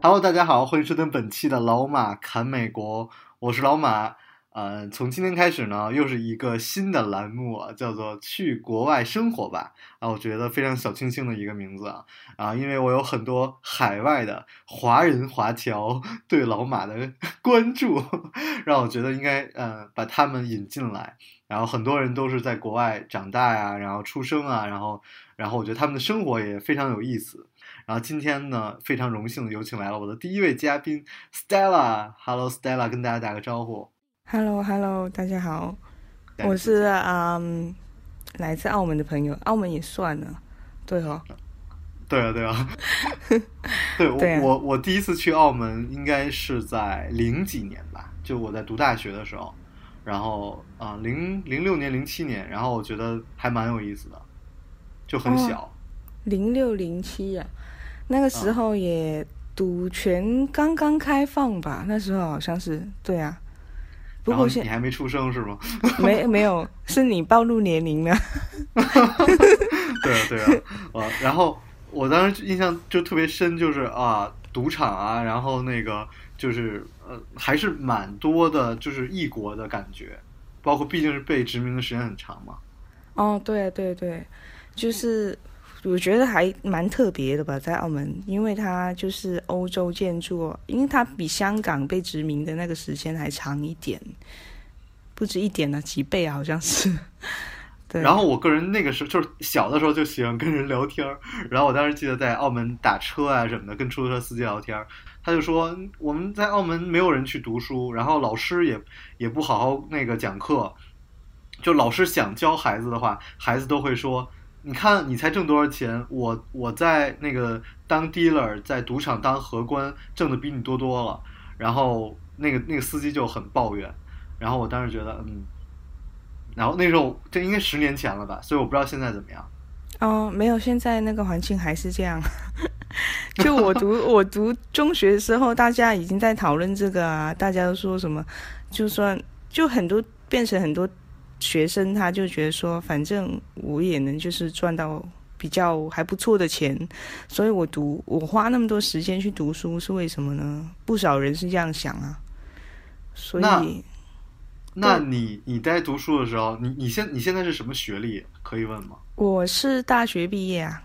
[0.00, 4.14] Hello，大家好，欢迎收听本期的老马侃美国，我是老马。
[4.52, 12.04] 呃，从今天开始呢，又是一个新的栏目啊，叫做“去国外生活吧”啊，我觉得非常小清新的一个名字啊
[12.36, 17.12] 啊，因为我有很多海外的华人华侨 对老马的
[17.42, 18.00] 关注，
[18.64, 21.16] 让我觉得应该呃把他们引进来。
[21.48, 25.02] 然后很多人都是在国外长大呀，然后出生啊，然后
[25.34, 27.47] 然后我觉得他们的生活也非常有意思。
[27.88, 31.02] 然后今天呢，非常荣幸的有请来了我的第一位嘉宾
[31.32, 32.12] Stella。
[32.18, 33.88] Hello Stella，跟大家打个招呼。
[34.26, 35.74] Hello，Hello，大家好，
[36.44, 37.74] 我是嗯
[38.34, 40.38] 来自澳门的朋友，澳门也算了，
[40.84, 41.22] 对哦，
[42.06, 42.68] 对啊，对啊，
[43.96, 49.54] 对我我我第一次去澳门应该是在零几年吧，就我在读大学的时候，
[50.04, 54.20] 然后啊零零六年零七年，然后我觉得还蛮有意思的，
[55.06, 55.74] 就很哦小。
[56.24, 57.46] 零六零七啊，
[58.08, 63.38] 那个时候也赌权刚刚开放吧，那时候好像是对啊，
[64.24, 65.58] 不过现你还没出生是吗？
[65.98, 68.16] 没没有，是你暴露年龄了，
[70.02, 80.18] 对啊，对啊，呃， 然后我当时印象就特别深，就是啊，赌场啊，然后那个就是呃，还是蛮多的，就是异国的感觉，
[80.62, 82.58] 包括毕竟是被殖民的时间很长嘛。
[83.14, 84.24] 哦，对对对，
[84.74, 85.36] 就是
[85.90, 94.00] 我觉得还蛮特别的吧，在澳门，因为它就是欧洲建筑，因为它比香港被殖民的那个时间还长一点，
[95.14, 96.92] 不止一点呢，几倍啊，好像是。
[97.90, 101.18] 对，然后我个人那个时候就是小的时候就喜欢跟人聊天儿，
[101.50, 104.86] 然后我当时记得在澳门打车啊什么的，跟出租车司机聊天儿，
[105.22, 108.78] 他就说我们在澳门没有人去读书，然后老师也
[109.16, 110.70] 也不好好那个讲课，
[111.62, 114.30] 就老师想教孩子的话，孩子都会说，
[114.68, 121.18] 你看你才挣多少钱，我我在那个当 dealer，在赌场当荷官，挣的比你多多了，
[121.56, 123.90] 然后那个那个司机就很抱怨，
[124.38, 125.42] 然后我当时觉得嗯。
[126.54, 129.42] 然后那时候这应该十年前了吧，所以我不知道现在怎么样。
[130.00, 132.20] 哦，没有，现在那个环境还是这样。
[133.42, 138.22] 就我读我读中学的时候，大家已经在讨论这个啊，大家都说什么，
[138.70, 139.18] 就算
[139.48, 140.86] 就很多变成很多
[141.40, 145.02] 学生，他就觉得说，反正我也能就是赚到
[145.36, 146.76] 比较还不错的钱，
[147.28, 150.70] 所以我读我花那么多时间去读书是为什么呢？
[150.84, 152.18] 不少人是这样想啊，
[153.14, 153.84] 所那以
[154.74, 158.24] 那你你在读书的时候，你你现你现在是什么学历？
[158.42, 158.96] 可以问吗？
[159.16, 160.82] 我是大学毕业啊。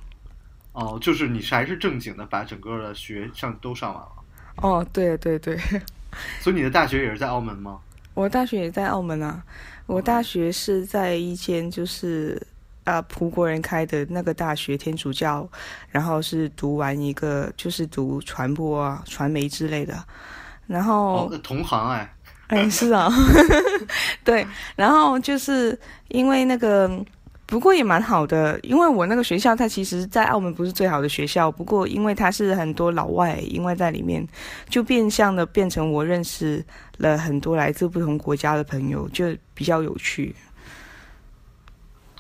[0.74, 4.09] 哦，就是你是还是正经的把整个的学上都上完了，
[4.58, 5.56] 哦，对对对。
[6.42, 7.80] 所以你的大学也是在澳门吗？
[8.16, 9.44] 我大学也在澳门啊，
[9.85, 12.41] 我大学是在一间就是
[12.83, 15.47] 啊葡国人开的那个大学，天主教，
[15.89, 20.03] 然后是读完一个就是读传播啊、传媒之类的，
[20.67, 22.13] 然后哦，同行哎，
[22.47, 23.11] 哎是啊，
[24.23, 24.45] 对，
[24.75, 25.77] 然后就是
[26.07, 26.89] 因为那个。
[27.46, 34.26] 不过也蛮好的，因为我那个学校它其实，在澳门不是最好的学校，不过因为它是很多老外，因为在里面
[34.70, 36.66] 就变相的变成我认识
[36.98, 40.36] 了很多来自不同国家的朋友，就比较有趣。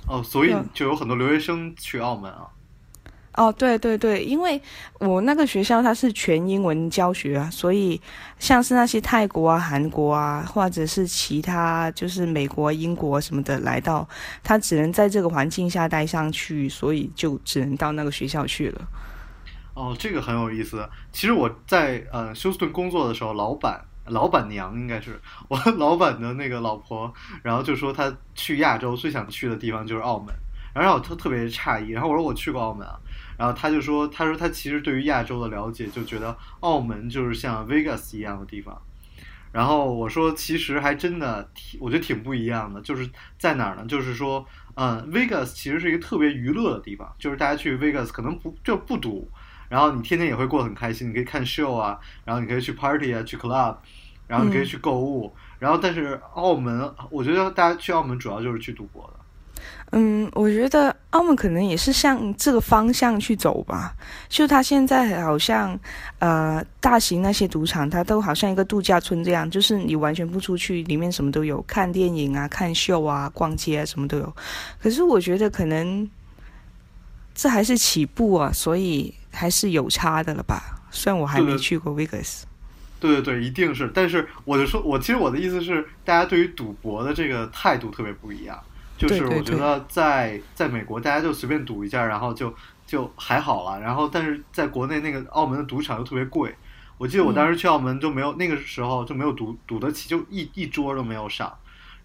[0.05, 2.47] 哦，所以嗯就有很多留学生去澳门啊。
[3.35, 4.61] 哦，对对对，因为
[4.99, 7.99] 我那个学校它是全英文教学啊，所以
[8.37, 14.07] 像是那些泰国啊、韩国啊，或者是其他就是美国、英国什么的来到，
[14.43, 18.81] 他只能在这个环境下待上去，所以就只能到那个学校去了。
[19.73, 20.87] 哦，这个很有意思。
[21.11, 27.11] 其实我在呃休斯顿工作的时候，老板老板娘应该是我 老板的那个老婆，
[27.41, 30.27] 然后就说她去亚洲最想去的地方就是澳门，
[30.75, 31.89] 然后让我特特别诧异。
[31.89, 32.99] 然后我说我去过澳门啊，
[33.37, 38.79] 然后他就说他说他其实对于亚洲的了解就觉得澳门就是像 Vegas 一样的地方。
[39.51, 43.07] 然后我说其实还真的挺，我觉得挺不一样的，就是
[43.37, 43.85] 在哪儿呢？
[43.85, 44.43] 就是说，
[44.73, 49.29] 嗯，Vegas 其实是一个特别娱乐的地方，就是大家去 Vegas 可能不就不赌，
[49.69, 53.77] 然后你天天也会过得很开心，你可以看 show 啊，然后你可以去 party 啊，去 club，
[54.25, 59.22] 然后你可以去购物，然后但是澳门，我觉得大家去澳门主要就是去赌博的。
[59.95, 63.93] 嗯，我觉得澳门可能也是向这个方向去走吧。
[64.27, 65.79] 就它现在好像，
[66.17, 74.35] 呃，大型那些赌场，它都好像一个度假村这样，就是你完全不出去，里面什么都有，看电影啊、看秀啊、逛街啊，什么都有。
[74.81, 76.09] 可是我觉得可能
[77.35, 80.81] 这还是起步啊，所以还是有差的了吧。
[80.89, 82.43] 虽然我还没去过 Vegas。
[82.99, 83.91] 对对对，一定是。
[83.93, 88.57] 但是我就说，我其实我的意思是，大家对于赌博的这个态度特别不一样。
[89.07, 92.53] 就是我觉得在在美国，大家就随便赌一下，然后就
[92.85, 93.79] 就还好了。
[93.79, 96.53] 然后但是在国内那个澳门的赌场又特别贵。
[96.97, 101.53] 我记得我当时去澳门就没有那个时候就没有赌赌得起，就一一桌都没有上。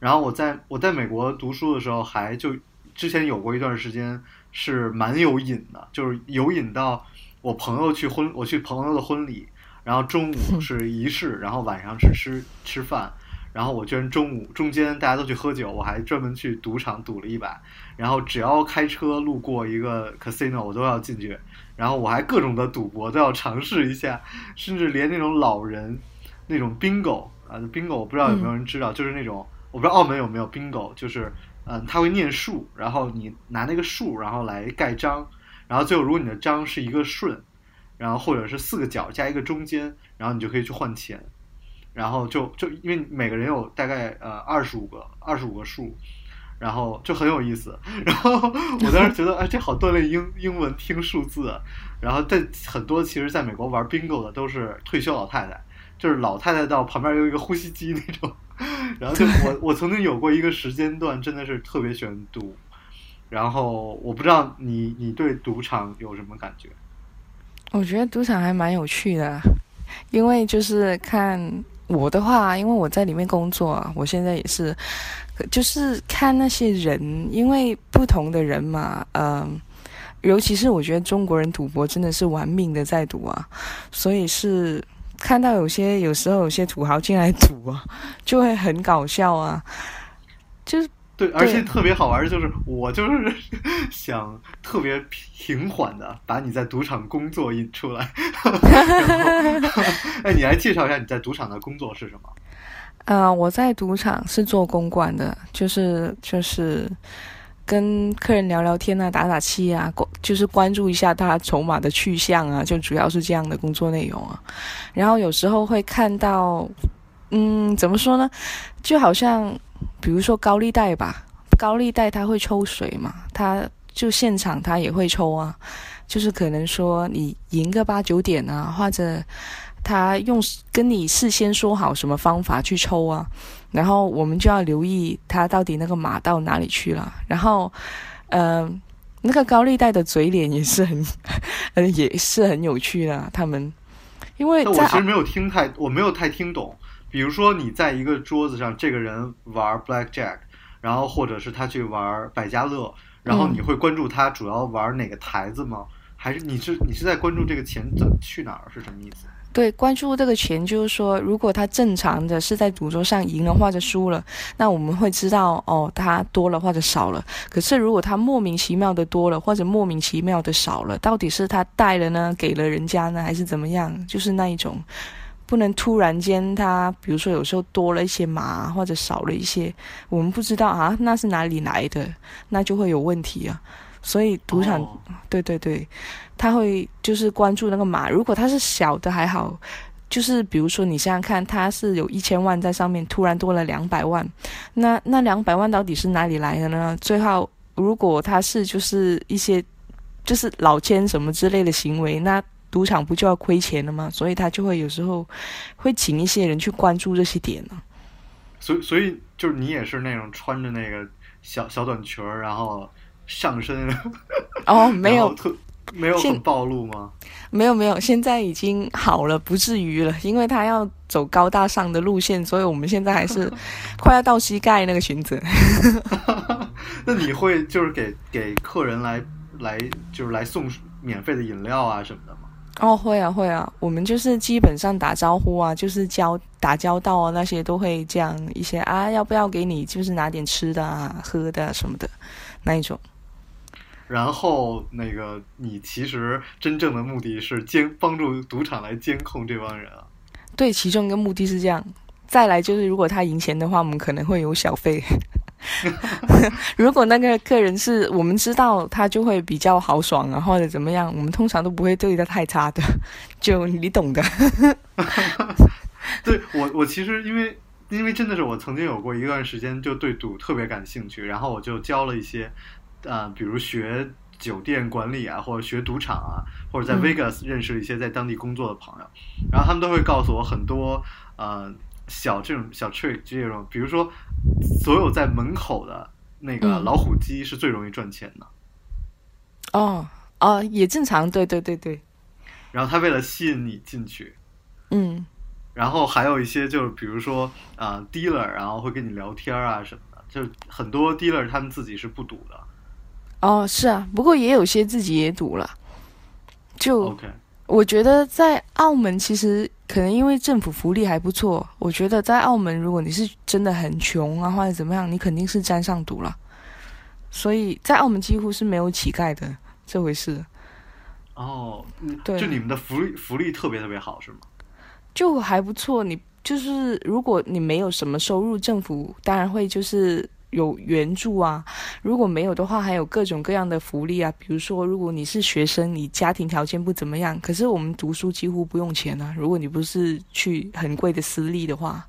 [0.00, 2.56] 然后我在我在美国读书的时候，还就
[2.94, 7.06] 之前有过一段时间是蛮有瘾的，就是有瘾到
[7.42, 9.46] 我朋友去婚，我去朋友的婚礼，
[9.84, 13.12] 然后中午是仪式，然后晚上是吃吃饭。
[13.58, 17.60] 然后我居然中午中间大家都去喝酒，我还专门去赌场赌了一把。
[17.96, 21.36] 然后只要开车路过一个 casino，我都要进去。
[21.74, 24.20] 然后我还各种的赌博都要尝试一下，
[24.54, 25.98] 甚至连那种老人
[26.46, 31.32] 那种 bingo 啊，bingo 我不知道有没有人知道，就是那种我不知道澳门有没有 bingo，就是
[31.64, 35.28] 嗯他会念数，然后你拿那个数然后来盖章，
[35.66, 37.42] 然后最后如果你的章是一个顺，
[37.96, 41.20] 然后或者是四个角加一个中间，然后你就可以去换钱。
[41.98, 45.92] 然后就就因为每个人有大概呃二十五个二十五个数，
[46.60, 47.76] 然后就很有意思。
[48.06, 51.52] 然后我当时觉得哎，这好锻炼英英文听数字。
[52.00, 55.60] 然后但很多其实在美国玩 bingo 的都是退休老太太，
[55.98, 58.32] 就是老太太到旁边有一个呼吸机那种。
[59.00, 62.54] 然后就 我我曾经有过一个时间段真的是特别喜欢赌。
[63.28, 66.68] 然后我不知道你你对赌场有什么感觉？
[67.72, 69.40] 我觉得赌场还蛮有趣的，
[70.12, 71.64] 因为就是看。
[71.88, 74.76] 我的话，因为我在里面工作啊，我现在也是，
[75.50, 79.60] 就是看那些人，因为不同的人嘛，嗯，
[80.20, 83.48] 尤其是我觉得中国人赌博真的是玩命的在赌啊，
[83.90, 84.84] 所以是
[85.18, 87.82] 看到有些有时候有些土豪进来赌啊，
[88.24, 89.64] 就会很搞笑啊，
[90.64, 90.88] 就是。
[91.18, 93.34] 对，而且特别好玩的就是，我就是
[93.90, 98.08] 想特别平缓的把你在赌场工作引出来。
[100.22, 102.30] 哎，你来介绍一下你在赌场的工作是什么？
[103.12, 106.88] 啊，我在赌场是做公关的，就是就是
[107.66, 114.40] 跟客人聊聊天啊，打打气啊，关就是关注一下他筹码的去向啊，就主要是这样的工作内容啊。
[114.94, 116.68] 然后有时候会看到，
[117.32, 118.30] 嗯，怎么说呢？
[118.84, 119.58] 就好像。
[120.00, 121.24] 比如说高利贷吧，
[121.58, 125.56] 高利贷他会抽水嘛，他就现场他也会抽啊，
[126.06, 129.22] 就是可能说你赢个八九点啊，或者
[129.82, 130.42] 他用
[130.72, 133.26] 跟你事先说好什么方法去抽啊，
[133.72, 137.72] 然后我们就要留意他到底那个码到哪里去了，然后，
[138.28, 138.80] 嗯，
[139.22, 141.04] 那个高利贷的嘴脸也是很，
[141.74, 143.72] 呃， 也是很有趣的，他们，
[144.36, 146.74] 因为我其实没有听太，我没有太听懂。
[147.10, 150.38] 比如说，你在一个桌子上，这个人玩 blackjack，
[150.80, 155.86] 然后或者是他去玩百家乐，然后你会关注他主要玩哪个台子吗？
[156.16, 159.26] 还是你是你是在关注这个钱怎么去哪儿是什么意思？
[159.50, 164.22] 对，关注这个钱就是说，如果他正常的是在赌桌上赢了或者输了，
[164.56, 167.24] 那我们会知道哦，他多了或者少了。
[167.48, 174.06] 可是如果他莫名其妙的多了或者莫名其妙的少了，到底是他带了呢，给了人家呢，还是怎么样？
[174.06, 174.78] 就是那一种。
[175.48, 179.74] 不能突然间，他比如说有时候多了一些码或者少了一些，
[180.10, 182.06] 我们不知道啊，那是哪里来的，
[182.50, 183.58] 那就会有问题啊。
[184.02, 184.86] 所以赌场，
[185.30, 185.88] 对对对，
[186.36, 189.58] 他会就是关注那个码，如果它是小的还好，
[190.10, 194.26] 就是比如说你想想看，它是有一千万在上面，突然多了两百万，
[194.74, 196.94] 那那两百万到底是哪里来的呢？
[197.00, 199.64] 最后如果他是就是一些
[200.24, 202.44] 就是老千什么之类的行为，那。
[202.70, 204.10] 赌场不就要亏钱了吗？
[204.10, 205.26] 所以他就会有时候
[205.76, 207.80] 会请一些人去关注这些点呢。
[208.60, 211.06] 所以，所以就是你也是那种穿着那个
[211.42, 212.88] 小小短裙儿，然后
[213.26, 213.88] 上身
[214.66, 215.54] 哦，没有特
[215.94, 217.10] 没有很暴露吗？
[217.50, 220.14] 没有没有，现在已经好了，不至于了。
[220.22, 223.50] 因为他要走高大上的路线，所以我们现在还是
[223.98, 225.42] 快要到膝盖那个裙子。
[227.06, 229.22] 那你会就是给给客人来
[229.60, 229.78] 来
[230.12, 230.68] 就是来送
[231.00, 232.47] 免费的饮料啊什么的吗？
[232.80, 242.08] 哦，会啊，会啊，我们就是基本上打招呼啊，就是交打交道啊，那些都会这样一些啊，要不要给你就是拿点吃的啊、喝的什么的，
[242.62, 242.98] 那一种。
[244.06, 250.04] 然后那个你其实真正的目的是监帮助赌场来监控这帮人啊。
[250.56, 251.84] 对，其中一个目的是这样。
[252.26, 255.02] 再来就是如果他赢钱的话，我们可能会有小费。
[256.76, 262.82] 如果那个客人是我们知道他就会比较豪爽啊，或者怎么样，我们通常都不会对他太差的，
[263.40, 264.22] 就你懂的。
[266.24, 267.58] 对我，我其实因为
[267.90, 272.50] 因为真的是我曾经有过一段时间就对赌特别感兴趣，然后我就教了一些，
[273.02, 279.06] 呃，比如学酒店管理啊，或者学赌场啊，或者在嗯 Vegas 认识了一些在当地工作的朋友，
[279.52, 281.02] 然后他们都会告诉我很多
[281.36, 281.72] 呃
[282.06, 284.10] 小这种小 trick 这种，比如说
[284.82, 286.84] 所有在门口的那个嗯。
[286.84, 288.46] 老虎机是最容易赚钱的，
[289.72, 290.06] 哦
[290.40, 292.00] 哦，也正常，对对对对，
[292.72, 294.34] 然后他为了吸引你进去。
[294.90, 295.26] 嗯。
[295.74, 302.60] 然后还有一些就是比如说啊、呃 dealer，然后会跟你聊天啊什么的，就很多 dealer 他们自己是不赌的。
[303.40, 305.70] 哦是啊，不过也有些自己也赌了，
[306.80, 307.28] 就 OK，
[307.66, 316.36] 我觉得在澳门其实可能因为政府福利还不错，我觉得在澳门如果你是真的很穷啊或者怎么样，你肯定是沾上赌了，
[317.30, 320.44] 所以在澳门几乎是没有乞丐的这回事。
[321.34, 324.38] 哦，嗯对就你们的福利福利特别特别好是吗？
[325.14, 326.04] 就还不错。
[326.04, 331.64] 你就是如果你没有什么收入，政府当然会就是有援助啊。
[332.02, 334.32] 如果没有的话，还有各种各样的福利啊。
[334.38, 339.34] 比如说，如果你是学生，你家庭条件不怎么样，可是我们读书几乎不用钱啊。
[339.36, 342.06] 如果你不是去很贵的私立的话，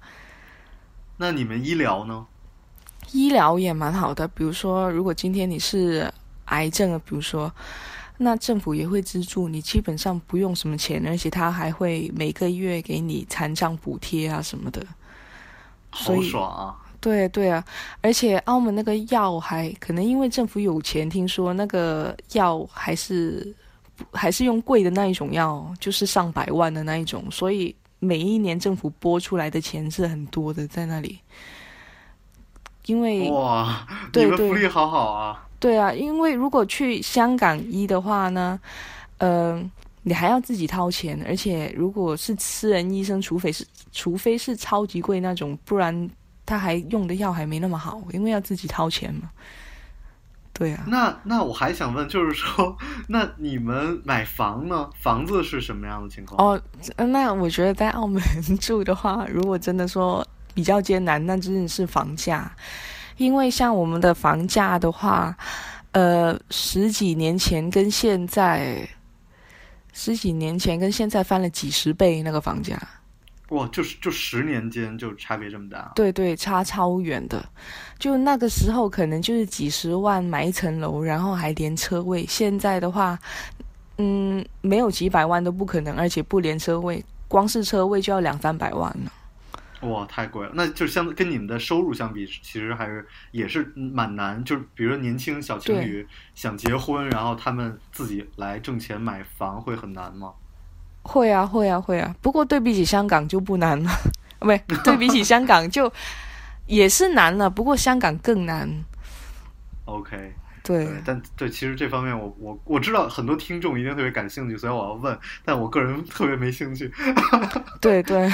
[1.18, 2.26] 那你们医疗呢？
[3.12, 4.28] 医疗也蛮好的。
[4.28, 6.14] 比如说，如果今天你是
[6.46, 7.52] 癌症啊，比如说。
[8.22, 14.86] 那政府也会资助你，基本上不用什么钱，而且他还会每个月给你残障补贴啊什么的。
[15.94, 16.76] 所好以爽啊！
[17.02, 17.64] 对对啊，
[18.02, 23.56] 而且澳门那个药还可能因为政府有钱，听说那个药还是
[24.12, 31.20] 还是用贵的那一种药，就是上百万的那一种，所以每一年政府拨出来的钱是很多的在那里。
[32.86, 35.48] 因为哇，对你们福利好好啊！
[35.60, 38.60] 对啊，因为如果去香港医的话呢，
[39.20, 39.62] 呃，
[40.02, 46.10] 你还要自己掏钱，而且如果是私人医生，除非是除非是超级贵那种，不然
[46.50, 49.30] 他还用的药还没那么好，因为要自己掏钱嘛。
[50.52, 52.76] 对啊，那那我还想问，就是说，
[53.08, 54.90] 那你们买房呢？
[55.00, 56.36] 房子是什么样的情况？
[56.38, 56.62] 哦，
[56.98, 58.22] 呃那我觉得在澳门
[58.60, 62.52] 住的话，如果真的说比较艰难，那真的是房价，
[63.16, 65.38] 因为像我们的房价的话，
[65.94, 68.86] 呃，十几年前跟现在，
[69.94, 72.78] 十几年前跟现在翻了几十倍那个房价，
[73.50, 75.92] 哇，就是就十年间就差别这么大。
[75.96, 77.44] 对对，差超远的。
[77.98, 83.18] 就那个时候可能就是几十万买一层楼，然后还连车位，现在的话，
[83.98, 89.12] 嗯，没有几百万都不可能，而且不连车位，光是车位就要两三百万了。
[89.82, 90.52] 哇，太贵了！
[90.54, 94.44] 那就相跟你们的收入相比，其实还是也是蛮难。
[94.44, 100.34] 就是比如说年轻小情侣想结婚，然后他们自己来挣钱买房，会很难吗？
[101.10, 102.16] 会啊，会啊，会啊。
[102.22, 103.90] 不过对比起香港就不难了，
[104.40, 105.92] 不对， 对比起香港就
[106.68, 108.70] 也是难了，不过香港更难。
[109.86, 116.92] OK，对，对，但对，其实这方面我我我知道很多听众一定特别感兴趣，所以我要问，但我个人特别没兴趣，
[117.82, 118.30] 对 对，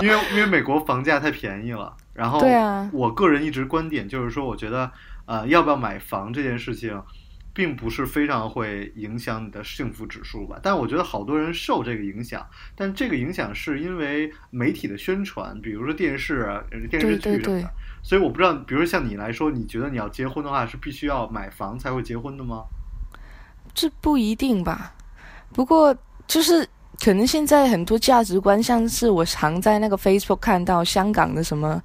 [0.00, 1.94] 因为因为美国房价太便宜了。
[2.14, 4.88] 然后，对啊我个人一直观点就是说，我觉得
[5.26, 7.02] 呃，要不要买房这件事情，
[7.54, 10.60] 并不是非常会影响你的幸福指数吧。
[10.62, 17.38] 但我觉得好多人受这个影响，但这个影响是因为媒体的宣传，比如说电视电视剧什么的。
[17.38, 17.66] 对对对
[18.02, 22.64] 所以我不知道，比如说像你来说，你觉得你要结婚的话，是必须要买房才会结婚的吗？
[23.72, 24.94] 这不一定吧。
[25.54, 25.96] 不过
[26.26, 26.68] 就是
[27.02, 31.82] 可能现在很多价值观，像是我常在那个 Facebook 看到香港的什么。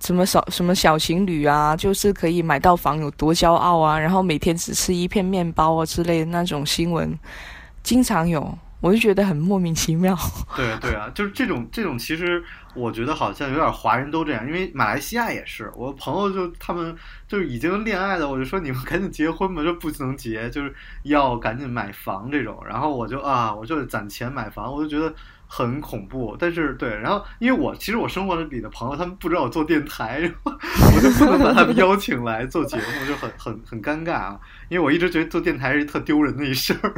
[0.00, 7.18] 什么小什么小情侣啊，就是可以买到房有多骄傲啊，然后每天只吃一片面包啊之类的那种新闻，
[7.82, 10.16] 经常有，我就觉得很莫名其妙。
[10.54, 12.42] 对对啊， 就是这种这种，其实
[12.74, 16.94] 我觉得好像有点华人都这样，因为马来西亚也是，我朋友就他们
[17.26, 20.72] 就已经恋爱了，我就说你们赶紧结婚吧，就不能结，就是
[21.04, 25.12] 要赶紧买房这种，然后我就啊，我就攒钱买房，我就觉得
[25.50, 30.52] 很恐怖，但是对，然后因为我其实我生活里的朋友他们不知道我做电台， 然后
[30.94, 36.94] 我就不能把他们邀请来做节目，就很很很尴尬啊，因为我一直觉得做电台是特丢人的一事儿。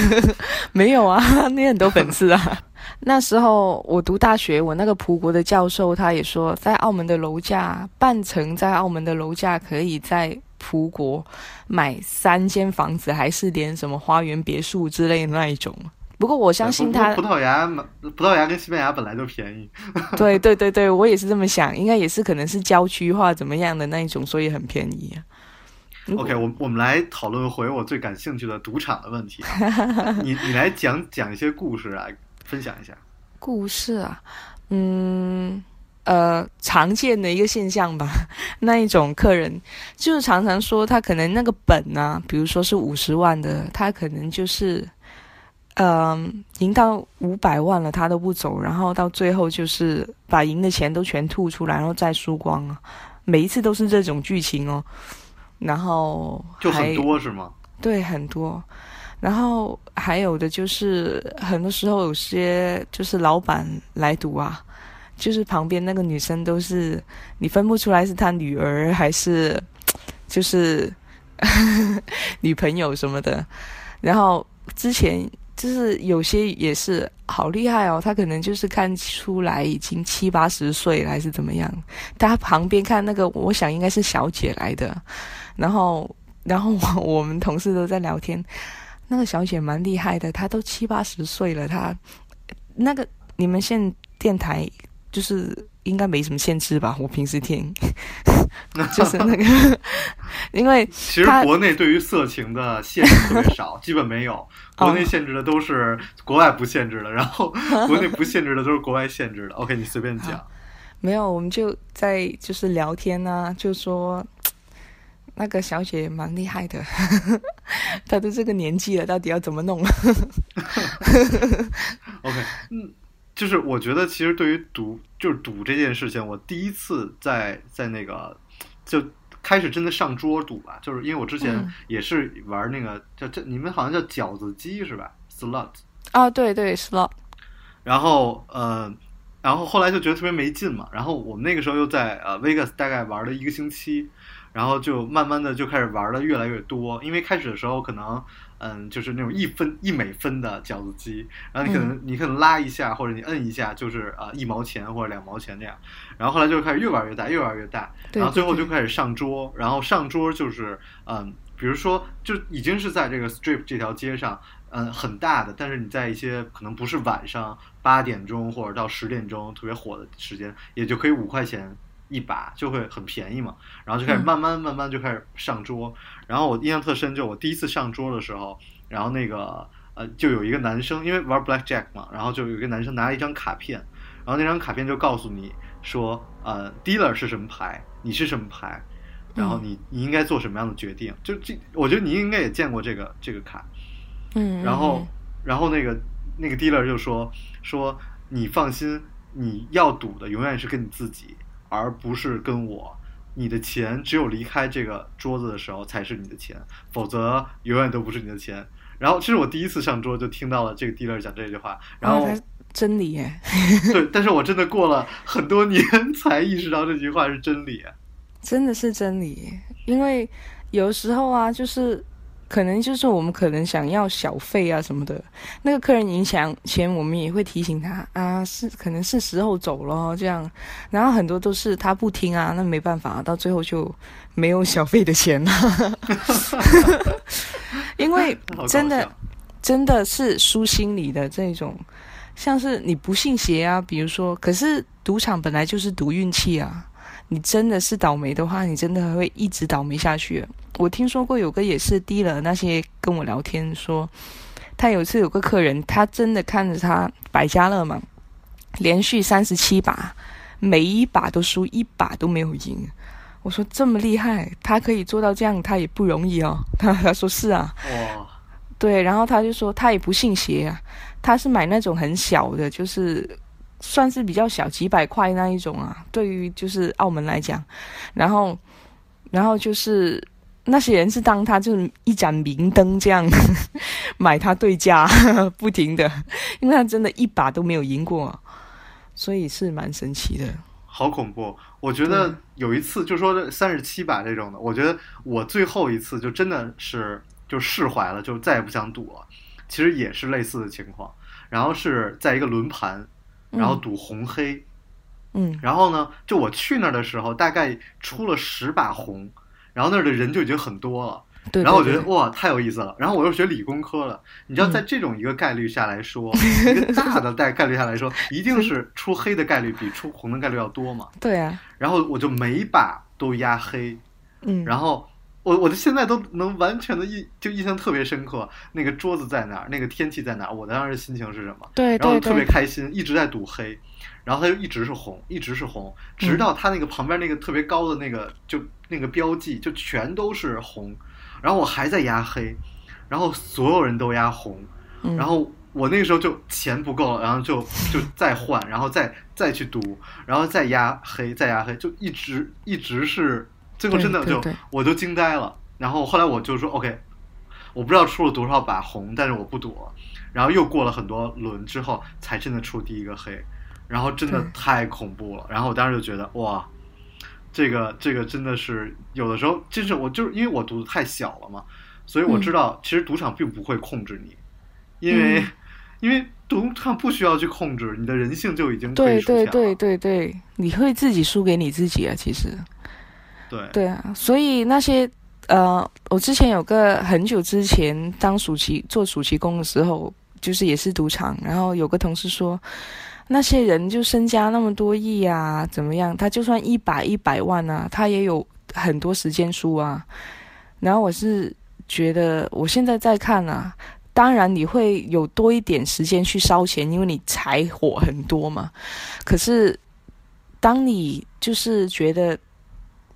[0.72, 1.22] 没有啊，
[1.52, 2.58] 你很多粉丝啊。
[3.00, 11.24] 那时候我读大学，我那个葡国的教授他也说，在澳门的楼价，半层在澳门的楼价可以在葡国
[11.66, 15.74] 买三间房子，还是连什么花园别墅之类的那一种，
[16.18, 17.66] 不过我相信他葡萄牙
[18.00, 19.68] 葡萄牙跟西班牙本来就便宜。
[20.16, 25.16] 对对对对，我也是这么想，应该也是可能是郊区化怎么样的那一种，所以很便宜。
[26.16, 29.42] OK，我我们来讨论回我最感兴趣的赌场的问题。
[30.22, 32.06] 你你来讲讲一些故事啊，
[32.44, 32.92] 分享一下。
[33.38, 34.22] 故事啊，
[34.70, 35.62] 嗯。
[36.06, 38.06] 呃，常见的一个现象吧，
[38.60, 39.58] 那一种客人
[39.96, 44.86] 就是常常说他可能那个本呢，比如说是五十万的，他可能就是，
[45.74, 52.80] 嗯，赢到五百万了，他都不走，然后到最后就是把赢的钱都全吐出来，然后再输光啊，
[53.24, 54.84] 每一次都是这种剧情哦，
[55.58, 57.50] 然后就很多是吗？
[57.80, 58.62] 对，很多，
[59.20, 64.62] 然后还有的就是很多时候有些就是老板来赌啊。
[65.16, 67.00] 就是旁边那个女生都是
[67.38, 69.56] 你分不出来是他女儿还是
[70.26, 70.92] 就是
[72.42, 73.46] 女朋友什么的，
[74.00, 75.24] 然后之前
[75.64, 81.72] 就是有些也是好厉害哦，他可能就是看出来已经七八十岁了还是怎么样，
[82.18, 84.94] 他旁边看那个我想应该是小姐来的，
[85.56, 88.44] 然后然后我我们同事都在聊天，
[89.08, 91.96] 那个小姐蛮厉害的，她都七八十岁了，她
[92.74, 94.68] 那个你们现电台。
[95.10, 96.96] 就是应该没什么限制吧？
[96.98, 97.72] 我平时听，
[98.96, 99.44] 就是那个，
[100.52, 104.46] 因为其实国内对于色情的限制特别少， 基本没有。
[104.76, 107.54] 国内限制的都是国外不限制的，然后
[107.86, 109.54] 国内不限制的都是国外限制的。
[109.54, 110.44] OK，你随便讲。
[111.00, 114.26] 没有，我们就在就是聊天呢，就说
[115.36, 116.82] 那个小姐蛮厉害的，
[118.08, 119.80] 她都这个年纪了，到底要怎么弄
[122.22, 122.36] ？OK，
[122.70, 122.92] 嗯。
[123.36, 128.36] 就是我觉得，其实对于赌，就是赌这件事情，我第一次在在那个
[128.84, 129.02] 就
[129.42, 135.70] 开始真的上桌赌吧，就是因为我之前也是玩那个叫这你们好像叫饺子机是吧？slot
[136.12, 137.10] 啊，对对 slot。
[137.84, 138.92] 然后呃，
[139.40, 140.86] 然后后来就觉得特别没劲嘛。
[140.92, 144.10] 然后我们那个时候又在呃 Vegas 大概玩了一个星期，
[144.52, 148.22] 然后就慢慢的就开始玩的越来越多，因为开始的时候可能。
[148.66, 155.76] 嗯，就是那种一分一美分的饺子机，然后你可能你可能拉一下或者你摁一下，就是啊一毛钱或者两毛钱这样，
[156.16, 171.76] 然后后来就开始越玩越大，越玩越大，然后最后就开始上桌，然后上桌就是嗯，比如说就已经是在这个 Strip 这条街上，嗯很大的，但是你在一些可能不是晚上八点钟或者到十点钟特别火的时间，也就可以五块钱。
[172.10, 175.92] 一把就会很便宜嘛，然后就开始慢慢慢慢就开始上桌，
[176.26, 178.58] 然后我印象特深，就我第一次上桌的时候，
[178.88, 183.78] 然后那个呃就有一个男生，因为玩 Black Jack 嘛，然后就有一个男生拿了一张卡片，
[184.24, 188.82] 然后那张卡片就告诉你说，呃，dealer 是什么牌，你是什么牌，
[189.34, 193.64] 然后你你应该做什么样的决定，就这，我觉得你应该也见过这个这个卡，
[194.34, 195.06] 嗯，然后
[195.44, 195.96] 然后那个
[196.38, 197.30] 那个 dealer 就说
[197.62, 199.00] 说你放心，
[199.32, 201.36] 你要赌的永远是跟你自己。
[201.70, 202.96] 而不是跟我，
[203.34, 206.56] 你的钱只有离开这个桌子的时候才是你的钱，
[206.92, 208.66] 否则永远都不是你的钱。
[208.98, 212.28] 然后，这是我第一次上桌就听到了这个 dealer 讲这句话，然后
[212.72, 213.40] 真理耶。
[213.92, 215.82] 对，但是我真的过了很多年
[216.14, 217.84] 才意识到这句话是真理，
[218.40, 219.52] 真的是真理。
[219.86, 220.28] 因为
[220.70, 222.04] 有时候啊，就是。
[222.48, 225.22] 可能就是我们可能想要小费啊什么的，
[225.62, 230.48] 那个客人影响前，我们也会提醒他啊，是可能是时候走了这样，
[230.90, 233.92] 然后很多都是他不听啊，那没办法，到最后就
[234.34, 235.52] 没有小费的钱了，
[237.96, 239.10] 因为真的
[239.62, 241.76] 真的是输心理的这种，
[242.36, 246.86] 像是你不信邪啊，比如说，可是赌场本来就是赌运气啊，
[247.28, 250.46] 你真的是倒霉的话，你真的会一直倒霉下去。
[250.78, 254.08] 我听说过有个也是低了那些跟我聊天说，
[254.76, 258.00] 他有一次有个客人，他真的看着他百家乐嘛，
[258.78, 260.14] 连续三十七把，
[260.58, 262.88] 每一把都输，一把都没有赢。
[263.42, 266.58] 我说这么厉害，他可以做到这样，他也不容易哦。
[266.78, 267.72] 他他说是啊，
[268.78, 270.80] 对，然后他就说他也不信邪啊，
[271.22, 273.38] 他是买那种很小的，就是
[273.84, 276.04] 算是比较小几百块那一种啊。
[276.10, 277.62] 对于就是澳门来讲，
[278.14, 278.58] 然后
[279.30, 280.22] 然后就是。
[280.66, 283.22] 那些人是当他就是一盏明灯这样
[284.16, 285.06] 买他对家，
[285.60, 286.10] 不停的，
[286.58, 288.40] 因为他真的一把都没有赢过，
[289.14, 290.46] 所以是蛮神奇的。
[290.86, 291.54] 好恐怖！
[291.80, 299.26] 我觉得有一次就说三十七把这种的，我觉得我最后一次就真的是就释怀了，就再也不想赌了。
[299.68, 301.12] 其实也是类似的情况，
[301.50, 303.06] 然后是在一个轮盘，
[303.56, 304.64] 然后赌红黑，
[305.34, 309.30] 嗯，然后呢，就我去那儿的时候，大概出了十把红。
[309.72, 312.94] 然后那儿的人就已经很多了，对，然后我觉得哇，太有意思了。
[312.96, 316.32] 然后我又学理工科了，你知道，嗯在这种一个概率下来说，
[316.70, 321.08] 一个大的概概率下来说，一定 是出黑的概率比出红的概率要多嘛。
[321.18, 323.98] 对啊，然后我就每把都压黑，
[324.42, 325.08] 嗯，然后
[325.44, 333.78] 我我的现在都能完全的印就印象特别深刻，那个桌子在哪儿，那个天气在哪儿，我当时心情是什么，对对然后特别，开心，一直在赌黑，
[334.24, 340.96] 然后它就一直是红，一直是红，直到它那个旁边那个特别高的那个就那个标记就全都是红，
[341.40, 342.56] 然后我还在压黑，
[343.08, 344.64] 然后所有人都压红，
[345.02, 345.14] 嗯。
[345.16, 347.60] 然后我那个时候就钱不够了，然后就
[347.92, 353.46] 就再换，然后再再去赌，然后再压黑，再压黑，就一直一直是，
[353.78, 355.54] 最后真的就我就惊呆了。
[355.78, 356.98] 然后后来我就说 OK，
[357.72, 359.92] 我不知道出了多少把红，但是我不赌了。
[360.32, 363.44] 然后又过了很多轮之后，才真的出第一个黑，
[363.88, 365.46] 然后真的太恐怖了。
[365.48, 366.66] 然后我当时就觉得哇，
[367.52, 371.62] 这个这个真的是有的时候，真是我就是因为我赌的太小了嘛，
[372.06, 374.36] 所以我知道其实赌场并不会控制你，
[375.00, 375.46] 因为、嗯
[376.00, 382.48] 因为赌场不需要去控制，你的人性就已经对被属下对对对，你会自己输给你自己啊，其实。
[383.48, 385.08] 对对啊，所以那些
[385.48, 392.58] 呃，我之前有个很久之前当暑期做暑期工的时候，就是也是赌场，然后有个同事说，
[393.28, 396.16] 那些人就身家那么多亿啊，怎么样？
[396.16, 400.04] 他就算一百一百万啊，他也有很多时间输啊。
[400.80, 401.54] 然后我是
[401.88, 403.74] 觉得，我现在在看啊，
[404.12, 408.70] 当然你会有多一点时间去烧钱，因为你柴火很多嘛。
[409.24, 409.78] 可是
[410.60, 412.38] 当你就是觉得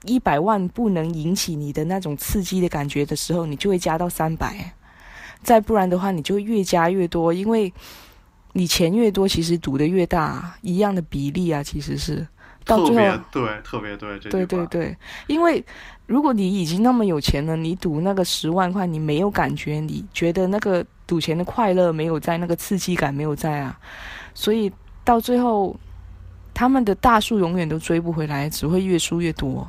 [0.04, 4.72] 一百万不能引起你的那种刺激的感觉的时候，你就会加到三百，
[5.42, 7.72] 再不然的话，你就会越加越多，因为
[8.52, 12.26] 你钱越多，其实赌的越大，一样的比例啊，其实是。
[12.64, 15.64] 到最后，别对，特别对，这对对对，因为
[16.04, 23.80] 如果你已经那么有钱了，你赌那个十万块，你没有感觉，你觉得那个赌钱的快乐没有在，那个刺激感没有在啊，
[24.34, 24.70] 所以
[25.02, 25.74] 到最后，
[26.52, 29.66] 他们的大数永远都追不回来，只会越输越多。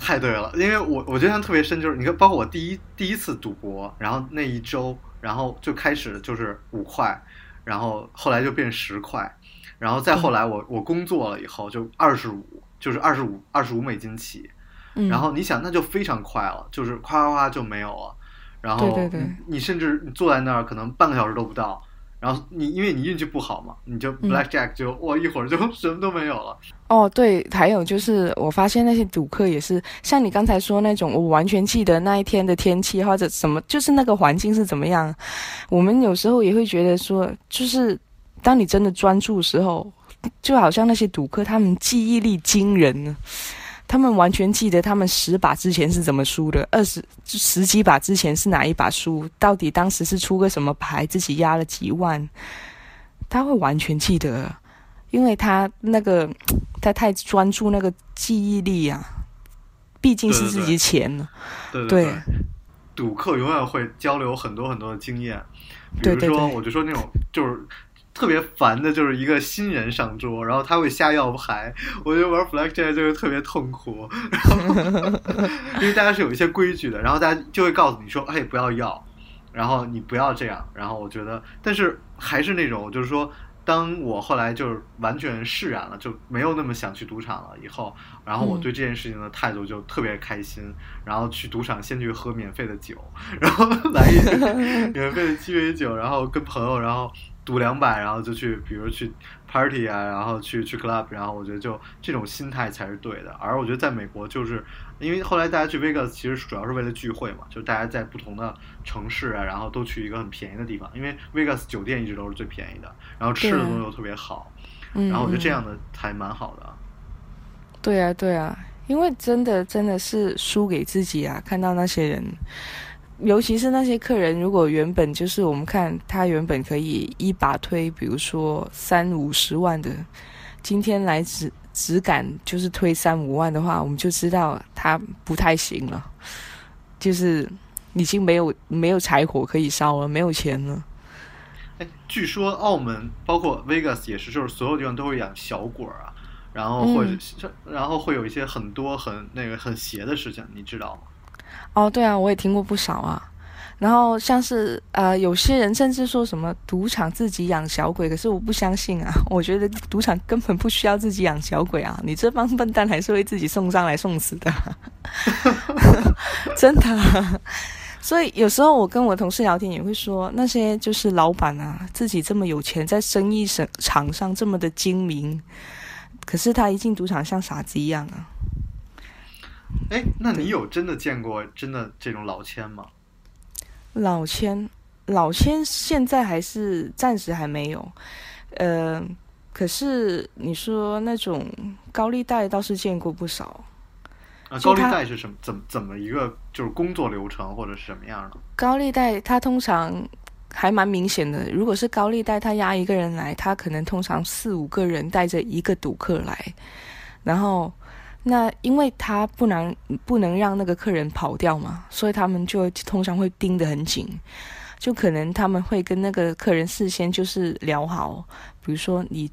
[0.00, 7.22] 太对了，因为我我印象特别深，就是你看，包括我第一第一次赌博，然后那一周，然后就开始就是五块，
[7.62, 9.30] 然后后来就变十块，
[9.78, 14.50] 然后再后来我我工作了以后就二十五，就是二十五二十五美金起，
[14.94, 18.16] 嗯，然后你想那就非常快了，就是夸夸夸就没有了，
[18.62, 21.82] 然后你你甚至你坐在那儿可能半个小时都不到，
[22.20, 26.56] 然后你因为你运气不好嘛，你就嗯 blackjack 就哇一会儿就 什么都没有了，
[26.88, 35.14] 哦，对，还有就是，我发现那些赌客也是像你刚才说那种，我完全记得那一天的天气或者什么，就是那个环境是怎么样。
[35.70, 37.98] 我们有时候也会觉得说，就是
[38.42, 39.90] 当你真的专注的时候，
[40.42, 43.16] 就好像那些赌客，他们记忆力惊人呢。
[43.90, 52.28] 他们完全记得他们十把之前是怎么输的，二十十几把之前是哪一把输，到底当时是出个什么牌，自己压了几万，
[53.28, 54.48] 他会完全记得。
[55.10, 56.30] 因为他那个
[56.80, 59.04] 他太专注那个记忆力啊，
[60.00, 61.28] 毕竟是自己钱呢。
[61.72, 62.14] 对对对，
[62.94, 65.36] 赌客永远会交流很多很多的经验，
[66.00, 67.58] 比如说，对对对我就说那种就是
[68.12, 71.72] 特别烦的，就是一个新人上桌，然后他会瞎要牌，
[72.04, 75.18] 我觉得玩 blackjack 就会特别痛苦，然 后
[75.80, 79.04] 因为大家是有一些规矩的，然后大家就会告诉你说，哎，不要要，
[79.52, 83.32] 然后你不要这样，然后我觉得，但是还是那种就是说。
[83.62, 87.50] 当我后来就是完全释然了，就没有那么想去赌场了。
[87.62, 87.94] 以后，
[88.24, 90.74] 然后我对这件事情的态度就特别开心。
[91.04, 92.96] 然后去赌场先去喝免费的酒，
[93.38, 94.36] 然后来一杯
[94.92, 97.12] 免费的鸡尾酒，然后跟朋友，然后
[97.50, 99.12] 赌两百，然后就去，比如去
[99.48, 103.32] party 啊，然后去去 club，然后我觉得就这种心态才是对的。
[103.40, 104.64] 而我觉得在美国，就是
[105.00, 114.52] 因为后来大家去 Vegas 其实主要是为了聚会嘛，就大家在不同的城市啊，然后都去一个很便宜的地方，因为 Vegas 酒店一直都是最便宜的，然后吃的东西又特别好，
[114.94, 116.72] 嗯，然后我觉得这样嗯的还蛮好的。
[117.82, 121.42] 对啊，对啊，因为真的真的是输给自己啊！
[121.44, 122.22] 看到那些人，
[123.22, 129.90] 尤其是那些客人，如果原本就是我们看他原本可以一把推，比如说三五十万的，
[130.62, 136.04] 今天来只只敢就是推三五万的话，我们就知道他不太行了，
[136.98, 137.48] 就是
[137.92, 140.82] 已经没有没有柴火可以烧了，没有钱了。
[141.78, 146.12] 哎，据说澳门包括 Vegas 也是，就是所有地方都会养小鬼儿啊，
[146.52, 147.10] 然后或者、
[147.64, 151.02] 然后会有一些很多很那个很邪的事情，你知道吗？
[151.74, 153.22] 哦，对啊，我也听过不少啊。
[153.78, 159.10] 然后像是呃，有些人甚至说什么赌场自己养小鬼，可是我不相信啊！
[159.30, 164.52] 我觉得赌场根本不需要自己养小鬼啊，你这帮笨蛋还是会自己送上来送死的，
[166.58, 167.40] 真的。
[168.02, 175.40] 所以有时候我跟我同事聊天也会说，那些就是老板啊，自己这么有钱，在生意场场上这么的精明，
[176.26, 178.28] 可是他一进赌场像傻子一样啊。
[179.90, 182.86] 哎，那你有真的见过真的这种老千吗？
[183.92, 184.70] 老千，
[185.06, 187.92] 老千现在还是暂时还没有，
[188.56, 189.02] 呃，
[189.52, 191.44] 可是你说那种
[191.90, 193.64] 高利贷倒是见过不少。
[194.48, 195.34] 啊，高利贷是什么？
[195.42, 198.36] 怎么怎么一个就是工作流程或者是什么样的？
[198.54, 200.08] 高利贷它通常
[200.52, 201.50] 还蛮明显的。
[201.52, 206.54] 如果是高利贷，他押一个人来，他可能通常四五个人带着一个赌客来，
[207.22, 207.72] 然后
[208.22, 214.06] 那因为他不能不能让那个客人跑掉嘛，所以他们就通常会盯得很紧，
[214.78, 218.24] 就可能他们会跟那个客人事先就是聊好，
[218.64, 219.30] 比如说你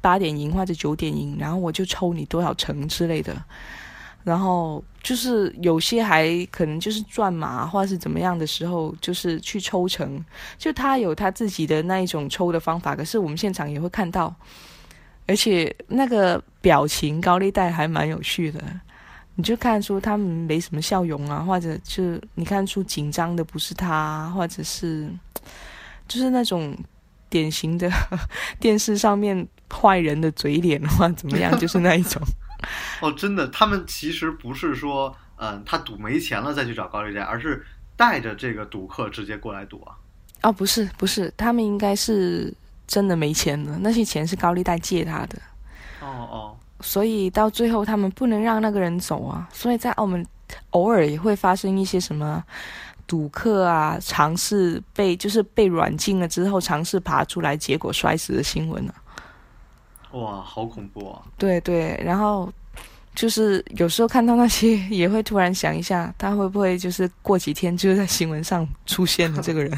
[0.00, 3.36] 八点赢或者九点赢，然后我就抽你多少成之类的。
[4.24, 10.24] 然后就是有些还可能就是转码或者是怎么样的时候，就是去抽成，
[10.56, 12.94] 就他有他自己的那一种抽的方法。
[12.94, 14.32] 可是我们现场也会看到，
[15.26, 18.62] 而且那个表情高利贷还蛮有趣的，
[19.36, 25.08] 你就看出他们没什么笑容啊，或者就你看出紧张的不是他，或者是
[26.08, 26.76] 就是那种
[27.30, 27.90] 典型的
[28.60, 32.20] 电视上面坏人的嘴脸或怎么样， 就是那一种。
[33.00, 37.64] 哦，真的，他们其实不是说，嗯，他赌没钱了再去找高利贷，而是
[37.96, 39.96] 带着这个赌客直接过来赌啊。
[40.42, 42.52] 哦，不是，不是，他们应该是
[42.92, 45.38] 真的没钱了，那些钱是高利贷借他的。
[46.00, 46.56] 哦哦。
[46.82, 50.26] 所以到最后他们不能让那个人走啊，所以在澳门
[50.70, 52.44] 偶尔也会发生一些什么
[53.06, 58.94] 赌客啊尝试被就是被软禁了之后尝试爬出来，结果摔死的新闻啊。
[60.10, 61.22] 哇，好恐怖啊！
[61.38, 62.52] 对对，然后
[63.14, 69.72] 就是有时候看到那些， 也会突然想一下，他会不会就是过几天就在新闻上出现了这个人？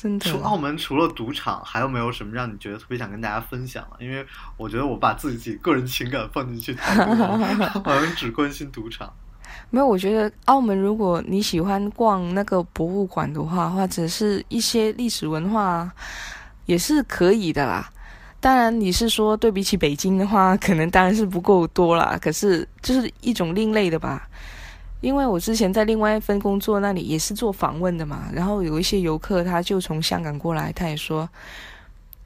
[0.00, 0.30] 真的。
[0.30, 4.04] 除澳门除了赌场，还有没有什么让你觉得特别想跟大家分享的？
[4.04, 4.24] 因为
[4.56, 9.12] 我觉得我把自己个人情感放进去太多了， 好像只关心赌场。
[9.68, 15.90] 没有，我觉得澳门如果你喜欢逛那个博物馆的话，或者是一些历史文化，
[16.66, 17.90] 也是可以的啦。
[18.40, 22.18] 当然，你是说对比起北京的话，可能当然是不够多啦。
[22.22, 24.26] 可是就是一种另类的吧，
[25.00, 28.28] 因为我之前在另外一份工作那里也是做访问的嘛。
[28.32, 31.28] 然后有一些游客他就从香港过来，他也说，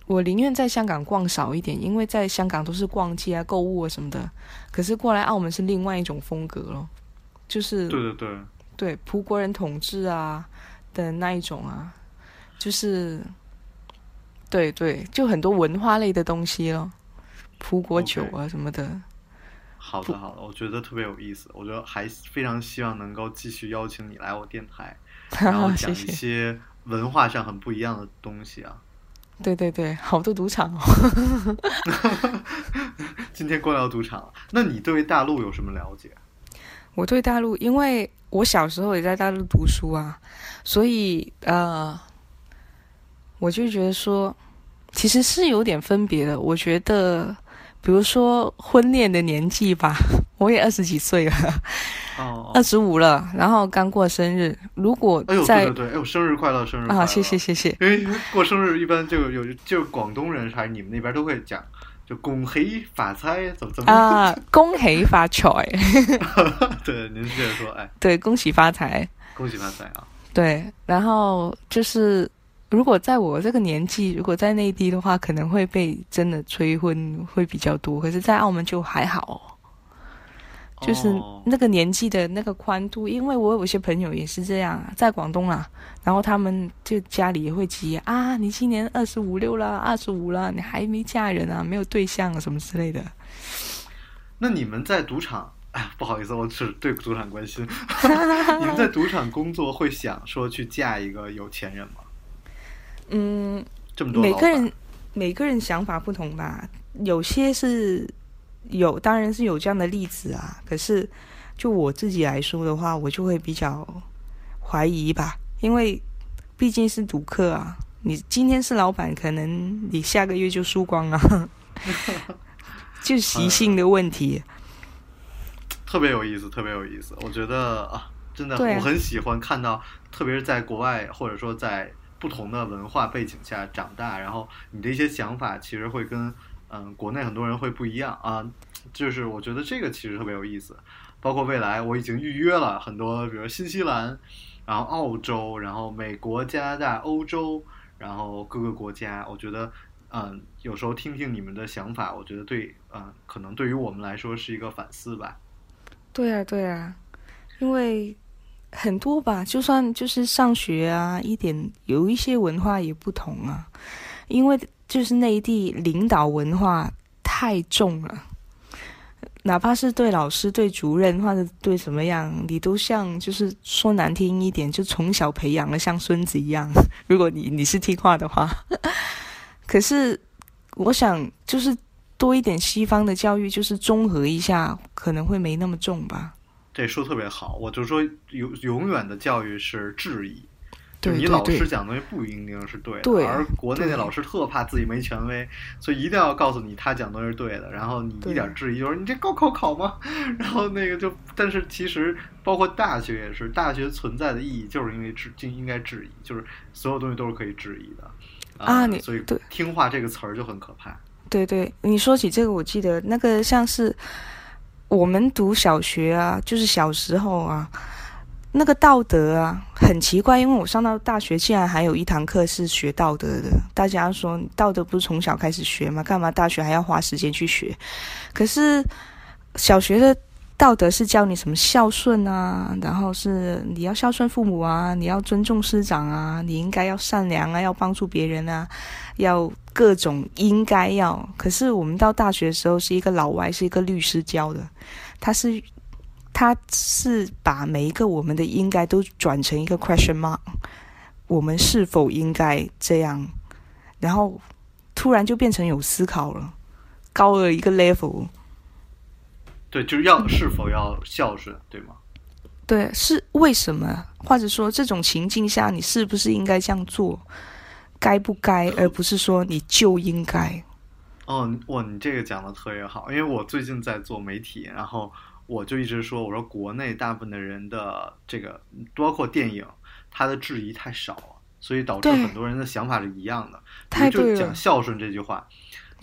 [0.07, 4.31] 我宁愿在香港逛少一点，因为在香港都是逛街啊、购物啊什么的。
[4.71, 6.89] 可是过来澳门是另外一种风格咯，
[7.49, 8.29] 就是对对对
[8.77, 10.47] 对葡国人统治啊
[10.93, 11.93] 的那一种啊，
[12.59, 13.21] 就是。
[14.51, 16.89] 对对，就很多文化类的东西咯，
[17.59, 18.89] 葡国酒啊什么的。
[19.95, 24.97] 好的好的，我觉得特别有意思，我觉得还非常希望能够继续邀请你来我电台，
[25.41, 28.77] 然后讲一些文化上很不一样的东西啊。
[29.43, 30.81] 对对对，好多赌场哦。
[33.33, 36.11] 今天光聊赌场，那你对大陆有什么了解？
[36.95, 40.19] 我对大陆，因为我小时候也在大陆读书啊，
[40.65, 41.99] 所以呃。
[43.41, 44.35] 我就觉得说，
[44.93, 46.39] 其实是有点分别的。
[46.41, 47.37] 我觉得，
[47.85, 49.94] 比如说婚恋的年纪吧，
[50.38, 51.35] 我也二十几岁了，
[52.18, 54.59] 哦，二十五了，然后刚过生日。
[54.75, 57.05] 如果哎呦，对对对，哎呦，生日快乐，生日啊！
[57.05, 57.77] 谢谢谢谢。
[57.81, 61.62] 因为过生日一般就有，就广东人还是你们那边都会讲，
[62.09, 64.35] 就恭喜发财，怎么怎么啊？
[64.51, 65.49] 恭喜发财。
[66.83, 70.07] 对，您接着说，哎，对，恭喜发财，恭喜发财啊！
[70.33, 72.31] 对，然后就是。
[72.75, 78.01] 如果在我这个年纪，如果在内地的话，可能会被真的催婚会比较多。
[78.01, 79.59] 可是，在澳门就还好，
[80.81, 81.15] 就是
[81.47, 83.07] 那个年纪的那个宽度。
[83.07, 85.67] 因为我有些朋友也是这样，在广东啊，
[86.03, 93.01] 然后他们就家里也会急啊，你今年二十五六了，二十五了，你还没嫁人啊，没有对象啊，什么之类的。
[94.39, 95.53] 那你们在赌场？
[95.71, 97.67] 哎，不好意思，我只对赌场关心。
[98.61, 101.95] 你们在赌场工作会想说去嫁一个有钱人吗？
[103.09, 103.64] 嗯，
[103.95, 104.73] 这么多每个人
[105.12, 106.69] 每个人想法不同吧，
[107.05, 108.09] 有些是
[108.71, 110.61] 有，当然是有这样的例子啊。
[110.64, 111.09] 可是
[111.57, 113.87] 就我自己来说的话，我就会比较
[114.61, 116.01] 怀疑吧，因为
[116.57, 117.77] 毕竟是赌客啊。
[118.07, 121.49] 你今天是老板，可能你下个月就输光了，
[123.03, 124.43] 就习性的问题。
[125.87, 127.17] 特别有意思，特别有意思。
[127.23, 131.90] 我觉得啊，真的，啊我很喜欢看到，特别是在国外或者说在
[132.25, 136.33] 不同的文化背景下长大，然后你的一些想法其实会跟
[136.71, 138.43] 嗯国内很多人会不一样啊。
[138.95, 140.75] 就是我觉得这个其实特别有意思。
[141.21, 144.19] 包括未来我已经预约了很多，比如新西兰，
[144.65, 147.63] 然后澳洲，然后美国、加拿大、欧洲，
[147.99, 149.71] 然后各个国家，我觉得。
[150.17, 155.37] 嗯，有时候听听你们的想法，我觉得对，嗯，可能对于我们来说是一个反思吧。
[156.13, 156.95] 对啊，对啊，
[157.59, 158.17] 因为
[158.75, 163.67] 很多吧，就算就是上学啊，一点有一些文化也不同啊，
[164.29, 164.59] 因为
[164.89, 166.91] 就是内地领导文化
[167.23, 168.23] 太重了，
[169.45, 176.71] 哪怕是对老师、对主任或者对什么样，你都像就是说难听一点，就从小培养的像孙子一样。
[177.07, 178.51] 如果你你是听话的话，
[179.67, 180.21] 可是
[180.77, 181.77] 我想就是。
[182.17, 186.33] 多一点西方的教育，就是综合一下，可能会没那么重吧。
[186.75, 190.45] 这说特别好，我就说永永远的教育是质疑，
[191.01, 199.99] 对就你老师讲东西不一定是对的，对而国内的老师特怕自己没权威，所以一定要告诉你他讲东西是对的，然后你一点质疑就是你这高考考吗？
[200.39, 208.05] 然后那个就，但是其实包括大学也是，大学存在的意义就是因为质就应该质疑，就是所有东西都是可以质疑的
[208.59, 210.99] 啊，呃、你所以对听话这个词儿就很可怕。
[211.31, 213.95] 对对，你说起这个，我记得那个像是
[214.88, 217.68] 我们读小学啊，就是小时候啊，
[218.53, 223.51] 那个道德啊，很奇怪，因为我上到大学，竟然还有一堂课是学道德的。
[223.75, 226.03] 大家说道德不是从小开始学吗？
[226.03, 227.77] 干嘛大学还要花时间去学？
[228.33, 228.85] 可是
[229.57, 230.16] 小学的
[230.57, 238.69] 道德是教你什么孝顺啊，然后是你要孝顺父母啊，你要尊重师长啊，你应该要善良啊，要帮助别人啊，
[239.17, 239.53] 要。
[239.77, 244.64] 各种应该要，可是我们到大学的时候是一个老外，是一个律师教的，
[245.19, 245.61] 他是
[246.33, 250.38] 他是把每一个我们的应该都转成一个 question mark，
[251.27, 253.27] 我们是否应该这样？
[253.99, 254.40] 然后
[254.95, 256.55] 突然就变成有思考了，
[257.12, 258.29] 高了一个 level。
[259.75, 261.97] 对，就是要是否要孝顺，对吗？
[262.65, 264.07] 对，是为什么？
[264.19, 267.21] 或者说这种情境下，你是不是应该这样做？
[267.99, 270.63] 该不该，而不是说你就应该。
[271.27, 275.13] 哦，哇，你这个讲的特别好，因为我最近在做媒体，然后
[275.47, 278.61] 我就一直说，我说国内大部分的人的这个，
[278.95, 279.67] 包括电影，
[280.09, 283.61] 他的质疑太少了，所以导致很多人的想法是一样的。
[283.91, 285.45] 太就讲孝顺这句话，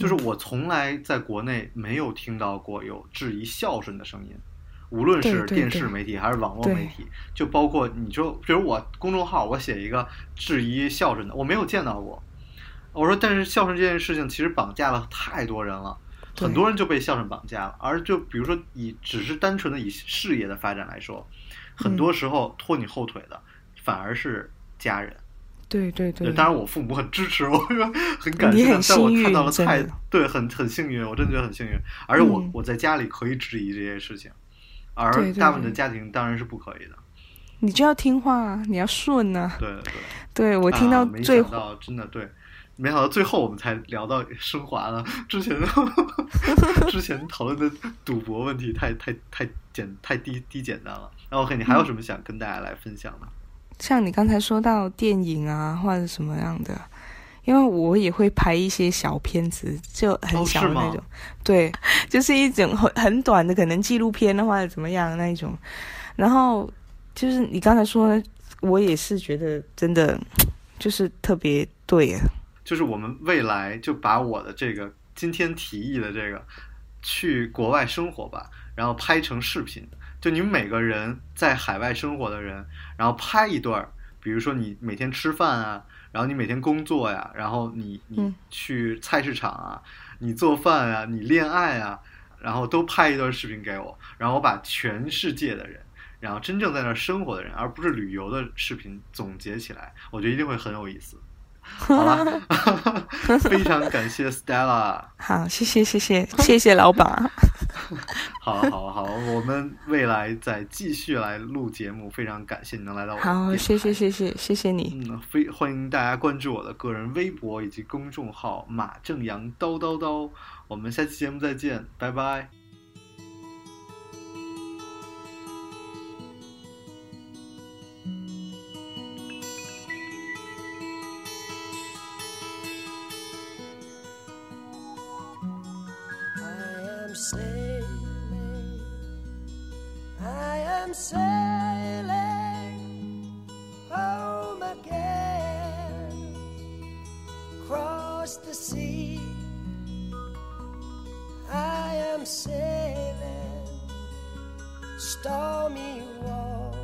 [0.01, 4.35] 就是我从来在国内没有听到过有质疑孝顺的声音。
[4.89, 12.21] 无论是电视媒体还是网络媒体，就包括你说，比如我公众号，我写一个质疑孝顺的，我没有见到过。
[12.91, 15.97] 我说，但是孝顺这件事情其实绑架了太多人了，
[16.35, 17.75] 很多人就被孝顺绑架了。
[17.79, 21.25] 而就比如说以只是单纯的以事业的发展来说，
[21.73, 23.41] 很多时候拖你后腿的
[23.83, 25.15] 反而是家人。
[25.71, 26.33] 对对对。
[26.33, 27.57] 当然我父母很支持我，
[28.19, 28.65] 很感谢。
[28.87, 31.71] 但我看到了太对，很很幸运，我真的觉得很幸运。
[32.07, 34.29] 而且我、嗯、我在家里可以质疑这些事情。
[34.93, 36.95] 而大部分的家庭当然是不可以的，
[37.59, 39.55] 你就要听话，你要顺啊。
[39.57, 39.93] 对对，
[40.33, 42.29] 对 我听到最后、啊、真的对，
[42.75, 45.01] 没想到最后我们才聊到升华了。
[45.29, 45.57] 之前
[46.91, 47.71] 之前讨论的
[48.03, 51.09] 赌博问题太太太简太低低简单了。
[51.29, 53.27] 那 OK，你还有什么想跟大家来分享的？
[53.81, 56.79] 像你刚才说到电影啊，或者什么样的。
[57.43, 61.03] 因为我也会拍一些小片子，就很小的那种，哦、
[61.43, 61.71] 对，
[62.07, 65.57] 就是一种很很短的，可能纪录片的或者怎么样的那一种。
[66.15, 66.71] 然后
[67.15, 68.21] 就是你刚才说，
[68.61, 70.21] 我也是觉得真的
[70.77, 72.21] 就是特别对啊。
[72.63, 76.45] 就是我们未来就把我的这个今天提议的这个
[77.01, 79.83] 去国外生活吧，然后拍成视频，
[80.21, 83.85] 就你们每个人在海外生活的人，然后拍一段，
[84.21, 85.83] 比如说你每天吃饭啊。
[86.13, 89.81] 然后你每天工作呀，然后你你去菜市场啊，
[90.19, 91.97] 你做饭啊，你恋爱啊，
[92.41, 95.79] 然后都拍一段视频给我，然后我把全世界的人，
[96.19, 101.15] 然后真正在那儿生活的人，而不是旅游的视频总结起来，我觉得一定会很有意思。
[101.61, 102.41] 好了，
[103.39, 105.01] 非常感谢 Stella。
[105.17, 107.31] 好，谢谢谢谢谢谢老板。
[108.41, 113.19] 好好好，我们未来再继续来录节目，非常感谢你能来到我。
[113.19, 115.01] 好，谢谢谢谢谢谢你。
[115.09, 120.29] 嗯，非欢迎大家关注我的个人微博以及公众号马正阳叨叨叨。
[120.67, 122.60] 我们下期节目再见，拜拜。
[137.21, 138.81] sailing,
[140.19, 142.79] I am sailing
[143.89, 146.35] home again.
[147.67, 149.19] Cross the sea,
[151.51, 153.67] I am sailing
[154.97, 156.80] stormy water.